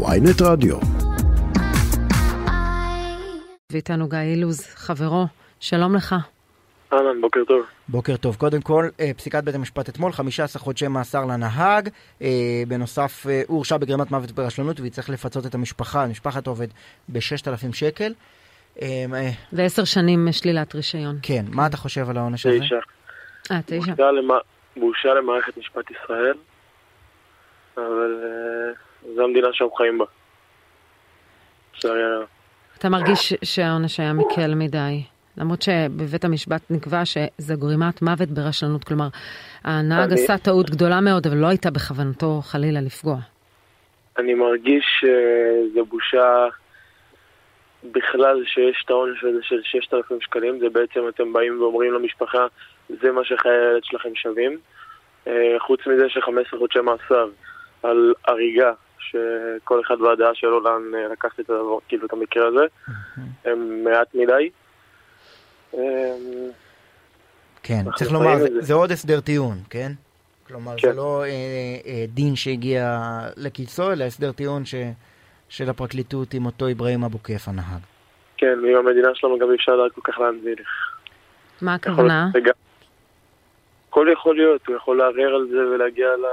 [0.00, 0.76] ויינט רדיו.
[3.72, 5.26] ואיתנו גיא אילוז, חברו,
[5.60, 6.14] שלום לך.
[6.92, 7.62] אהלן, בוקר טוב.
[7.88, 8.36] בוקר טוב.
[8.36, 11.88] קודם כל, אה, פסיקת בית המשפט אתמול, 15 חודשי מאסר לנהג.
[12.22, 12.28] אה,
[12.68, 16.68] בנוסף, אה, הוא הורשע בגרימת מוות ברשלנות ויצטרך לפצות את המשפחה, משפחת עובד,
[17.08, 18.12] ב-6,000 שקל.
[19.52, 21.18] ועשר שנים שלילת רישיון.
[21.22, 22.58] כן, מה אתה חושב על העונש הזה?
[22.60, 22.76] תשע.
[23.50, 23.92] אה, תשע.
[24.76, 26.34] בושה למערכת משפט ישראל,
[27.76, 28.24] אבל
[29.14, 30.04] זו המדינה שאנחנו חיים בה.
[32.78, 35.02] אתה מרגיש שהעונש היה מקל מדי?
[35.36, 39.08] למרות שבבית המשפט נקבע שזה גרימת מוות ברשלנות, כלומר,
[39.64, 40.22] הנהג אני...
[40.22, 43.16] עשה טעות גדולה מאוד, אבל לא הייתה בכוונתו חלילה לפגוע.
[44.18, 46.46] אני מרגיש שזה בושה
[47.84, 52.46] בכלל שיש את העונש הזה של 6,000 שקלים, זה בעצם אתם באים ואומרים למשפחה,
[52.88, 54.58] זה מה שחיי הילד שלכם שווים.
[55.26, 57.28] אה, חוץ מזה ש-15 חודשי מאסר
[57.82, 58.72] על הריגה,
[59.10, 61.50] שכל אחד והדעה שלו לאן אה, לקחת את,
[61.88, 62.64] כאילו, את המקרה הזה,
[63.44, 64.50] הם מעט מדי.
[65.74, 65.80] אמ,
[67.62, 69.92] כן, צריך לומר, זה, זה עוד הסדר טיעון, כן?
[70.46, 70.88] כלומר, כן.
[70.88, 71.28] זה לא אה,
[71.86, 72.98] אה, דין שהגיע
[73.36, 74.74] לקיצו, אלא הסדר טיעון ש,
[75.48, 77.82] של הפרקליטות עם אותו אברהים אבו כיף הנהג.
[78.36, 80.68] כן, ועם המדינה שלנו גם אי אפשר לדעת כל כך לאן זה ילך.
[81.62, 82.30] מה הכוונה?
[83.88, 86.26] הכל יכול להיות, הוא יכול לערער על זה ולהגיע ל...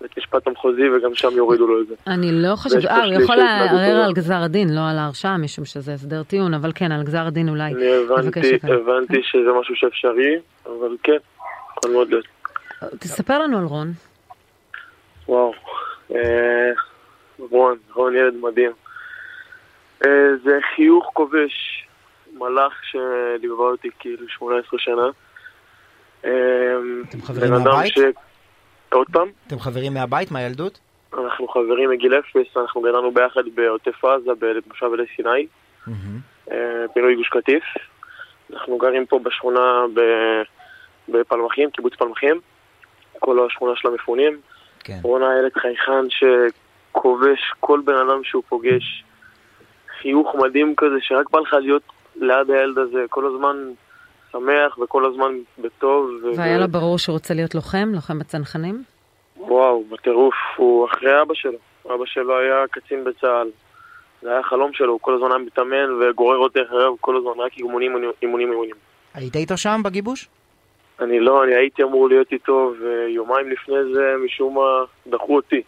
[0.00, 1.94] בית משפט המחוזי וגם שם יורידו לו את זה.
[2.06, 5.92] אני לא חושבת, אה, הוא יכול לערער על גזר הדין, לא על ההרשעה, משום שזה
[5.94, 7.74] הסדר טיעון, אבל כן, על גזר הדין אולי.
[7.74, 11.16] אני הבנתי, הבנתי שזה משהו שאפשרי, אבל כן,
[11.78, 12.26] יכול מאוד להיות.
[12.98, 13.92] תספר לנו על רון.
[15.28, 15.52] וואו,
[16.14, 16.70] אה,
[17.50, 18.72] רון, רון ילד מדהים.
[20.06, 21.86] אה, זה חיוך כובש,
[22.32, 25.08] מלאך שליווה אותי כאילו 18 שנה.
[26.24, 26.30] אה,
[27.08, 27.94] אתם חברים מהבית?
[28.92, 29.28] עוד פעם?
[29.46, 30.78] אתם חברים מהבית, מהילדות?
[31.14, 35.46] אנחנו חברים מגיל אפס, אנחנו גדלנו ביחד בעוטף עזה, במושב אלי סיני,
[36.50, 37.64] אה, פינוי גוש קטיף.
[38.52, 39.84] אנחנו גרים פה בשכונה
[41.08, 42.40] בפלמחים, קיבוץ פלמחים,
[43.18, 44.40] כל השכונה של המפונים.
[44.80, 44.98] כן.
[45.02, 49.04] רונה ילד חייכן שכובש כל בן אדם שהוא פוגש.
[50.00, 51.82] חיוך מדהים כזה, שרק בא לך להיות
[52.16, 53.56] ליד הילד הזה כל הזמן
[54.32, 56.10] שמח וכל הזמן בטוב.
[56.36, 57.92] והיה לו ברור שהוא רוצה להיות לוחם?
[57.94, 58.82] לוחם בצנחנים?
[59.36, 60.34] וואו, בטירוף.
[60.56, 61.58] הוא אחרי אבא שלו.
[61.94, 63.50] אבא שלו היה קצין בצה"ל.
[64.22, 67.52] זה היה חלום שלו, הוא כל הזמן היה מתאמן וגורר אותי אחריו כל הזמן, רק
[67.58, 68.76] אימונים, אימונים, אימונים.
[69.14, 70.28] היית איתו שם בגיבוש?
[71.00, 75.62] אני לא, אני הייתי אמור להיות איתו, ויומיים לפני זה משום מה דחו אותי.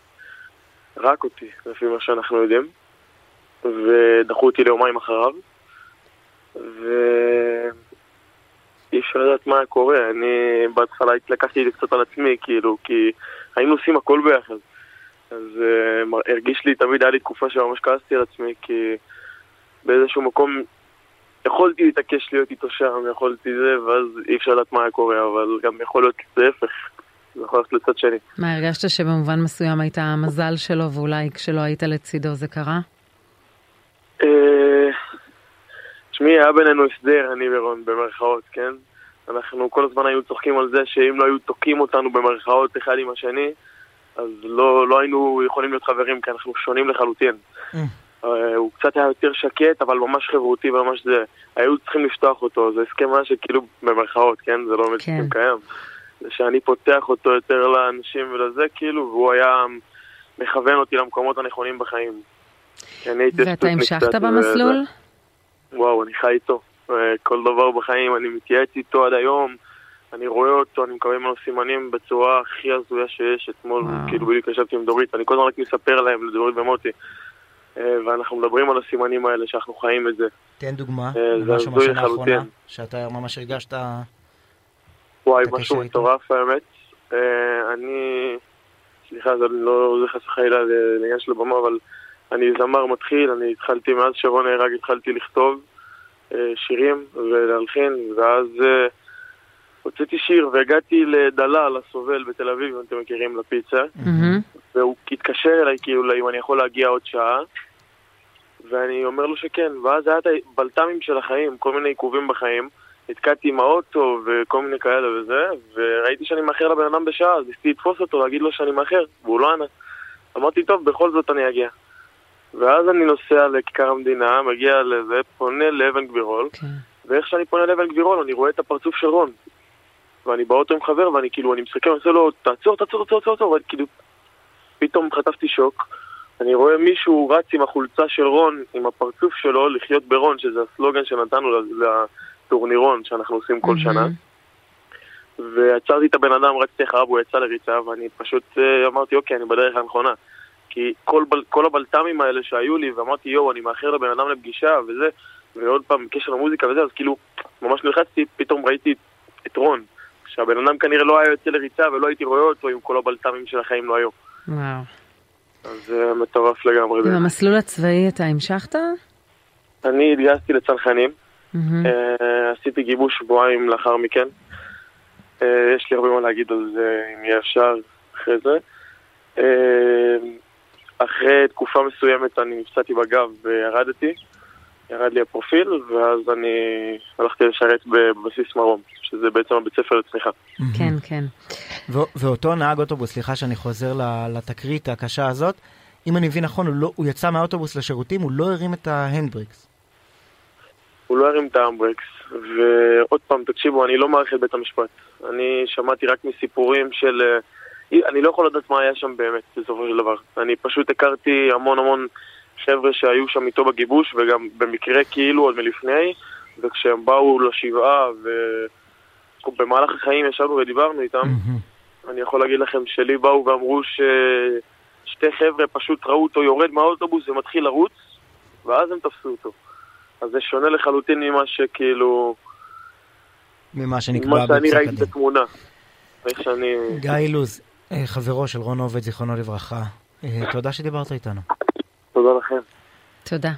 [0.96, 2.68] רק אותי, לפי מה שאנחנו יודעים.
[3.64, 5.32] ודחו אותי ליומיים אחריו.
[6.56, 6.86] ו...
[8.92, 10.10] אי אפשר לדעת מה קורה.
[10.10, 13.12] אני בהתחלה התלקחתי את זה קצת על עצמי, כאילו, כי
[13.56, 14.54] היינו עושים הכל ביחד.
[15.30, 18.97] אז uh, הרגיש לי, תמיד היה לי תקופה שממש כעסתי על עצמי, כי
[19.84, 20.62] באיזשהו מקום
[21.47, 25.59] יכולתי להתעקש להיות איתו שם, יכולתי זה, ואז אי אפשר לדעת מה היה קורה, אבל
[25.62, 26.70] גם יכול להיות להפך.
[27.34, 28.16] זה יכול להיות לצד שני.
[28.38, 32.78] מה, הרגשת שבמובן מסוים היית המזל שלו, ואולי כשלא היית לצידו זה קרה?
[34.22, 34.28] אה,
[36.22, 38.72] תשמעי, היה בינינו הסדר, אני ורון, במרכאות, כן?
[39.31, 43.10] אנחנו כל הזמן היינו צוחקים על זה שאם לא היו תוקעים אותנו במרכאות אחד עם
[43.10, 43.50] השני,
[44.16, 47.34] אז לא, לא היינו יכולים להיות חברים, כי אנחנו שונים לחלוטין.
[47.72, 47.77] Mm.
[48.22, 51.25] Uh, הוא קצת היה יותר שקט, אבל ממש חברותי וממש זה.
[51.56, 54.60] היו צריכים לפתוח אותו, זה הסכם מה שכאילו במרכאות, כן?
[54.69, 55.12] זה לא באמת כן.
[55.12, 55.56] הסכם קיים.
[56.21, 59.65] זה שאני פותח אותו יותר לאנשים ולזה, כאילו, והוא היה
[60.39, 62.22] מכוון אותי למקומות הנכונים בחיים.
[63.06, 64.81] ואתה המשכת במסלול?
[64.81, 65.03] וזה.
[65.72, 66.60] וואו, אני חי איתו.
[66.91, 69.56] אה, כל דבר בחיים, אני מתייעץ איתו עד היום,
[70.12, 73.50] אני רואה אותו, אני מקבל ממנו סימנים בצורה הכי הזויה שיש.
[73.50, 74.09] אתמול, וואו.
[74.09, 76.88] כאילו בדיוק ישבתי עם דורית, אני כל הזמן רק מספר להם, לדורית ומוטי.
[77.77, 80.25] אה, ואנחנו מדברים על הסימנים האלה, שאנחנו חיים את זה.
[80.59, 83.75] תן דוגמה, אה, משהו מהשנה האחרונה, שאתה ממש הרגשת...
[85.27, 86.62] וואי, משהו מטורף האמת.
[87.75, 88.37] אני,
[89.09, 90.59] סליחה, זה לא חס וחלילה
[91.00, 91.78] לעניין של הבמה, אבל
[92.32, 95.60] אני זמר מתחיל, אני התחלתי, מאז שרון נהרג התחלתי לכתוב
[96.34, 98.86] אה, שירים ולהלחין, ואז אה,
[99.82, 104.58] הוצאתי שיר והגעתי לדלל, הסובל בתל אביב, אם אתם מכירים, לפיצה, mm-hmm.
[104.74, 107.38] והוא התקשר אליי כאילו אם אני יכול להגיע עוד שעה,
[108.70, 112.68] ואני אומר לו שכן, ואז היה את הבלת"מים של החיים, כל מיני עיכובים בחיים,
[113.08, 117.70] נתקעתי עם האוטו וכל מיני כאלה וזה, וראיתי שאני מאחר לבן אדם בשעה, אז ניסיתי
[117.70, 119.64] לתפוס אותו, להגיד לו שאני מאחר, והוא לא ענה.
[120.36, 121.68] אמרתי, טוב, בכל זאת אני אגיע.
[122.54, 126.60] ואז אני נוסע לכיכר המדינה, מגיע לזה, פונה לאבן גבירול, okay.
[126.60, 126.66] כן.
[127.04, 129.31] ואיך שאני פונה לאבן גבירול אני רואה את הפרצוף של רון.
[130.27, 133.51] ואני באוטו עם חבר, ואני כאילו, אני מסתכל, אני עושה לו, תעצור, תעצור, תעצור, תעצור,
[133.51, 133.87] ואני כאילו,
[134.78, 135.89] פתאום חטפתי שוק,
[136.41, 141.04] אני רואה מישהו רץ עם החולצה של רון, עם הפרצוף שלו, לחיות ברון, שזה הסלוגן
[141.04, 141.49] שנתנו
[142.47, 143.83] לטורנירון שאנחנו עושים כל mm-hmm.
[143.83, 144.07] שנה.
[145.39, 149.45] ועצרתי את הבן אדם, רצתי אחריו, הוא יצא לריצה, ואני פשוט אה, אמרתי, אוקיי, אני
[149.45, 150.13] בדרך הנכונה.
[150.74, 155.09] כי כל, כל הבלת"מים האלה שהיו לי, ואמרתי, יואו, אני מאחר לבן אדם לפגישה וזה,
[155.57, 157.16] ועוד פעם, בקשר למוזיקה וזה, אז כאילו,
[157.63, 158.95] ממש נלחצתי, פתאום ראיתי
[159.47, 159.84] את רון.
[160.27, 163.59] שהבן אדם כנראה לא היה יוצא לריצה ולא הייתי רואה אותו עם כל הבלת"מים של
[163.59, 164.09] החיים לא היו.
[164.48, 164.83] וואו.
[165.65, 167.01] אז זה מטורף לגמרי.
[167.01, 168.75] עם המסלול הצבאי אתה המשכת?
[169.84, 171.10] אני התגייסתי לצנחנים.
[172.53, 174.27] עשיתי גיבוש שבועיים לאחר מכן.
[175.42, 177.75] אה, יש לי הרבה מה להגיד על זה, אם יהיה אפשר,
[178.15, 178.59] אחרי זה.
[181.22, 184.15] אחרי תקופה מסוימת אני נפצעתי בגב וירדתי.
[184.91, 186.48] ירד לי הפרופיל, ואז אני
[187.19, 190.30] הלכתי לשרת בבסיס מרום, שזה בעצם הבית ספר לצמיחה.
[190.78, 191.24] כן, כן.
[192.16, 193.92] ואותו נהג אוטובוס, סליחה שאני חוזר
[194.34, 195.54] לתקרית הקשה הזאת,
[196.07, 199.66] אם אני מבין נכון, הוא, לא, הוא יצא מהאוטובוס לשירותים, הוא לא הרים את ההנדבריקס.
[201.07, 204.89] הוא לא הרים את ההנדבריקס, ועוד פעם, תקשיבו, אני לא מערכת בית המשפט.
[205.30, 207.22] אני שמעתי רק מסיפורים של...
[207.22, 207.39] אה,
[207.92, 210.15] אני לא יכול לדעת מה היה שם באמת, בסופו של דבר.
[210.39, 212.06] אני פשוט הכרתי המון המון
[212.65, 216.15] חבר'ה שהיו שם איתו בגיבוש, וגם במקרה כאילו עוד מלפני,
[216.59, 218.09] וכשהם באו לשבעה,
[219.47, 222.10] ובמהלך החיים ישבנו ודיברנו איתם, mm-hmm.
[222.10, 227.65] אני יכול להגיד לכם שלי באו ואמרו ששתי חבר'ה פשוט ראו אותו יורד מהאוטובוס ומתחיל
[227.65, 227.92] לרוץ,
[228.66, 229.53] ואז הם תפסו אותו.
[230.21, 232.34] אז זה שונה לחלוטין ממה שכאילו...
[233.74, 234.60] ממה שנקבע בפסק הדין.
[234.60, 235.41] ממה שאני ראיתי את התמונה.
[236.30, 236.77] איך שאני...
[237.00, 237.72] גיא אילוז, אה,
[238.04, 239.83] חברו של רון עובד, זיכרונו לברכה,
[240.24, 241.41] אה, תודה שדיברת איתנו.
[242.12, 242.54] תודה לכם.
[243.24, 243.53] תודה.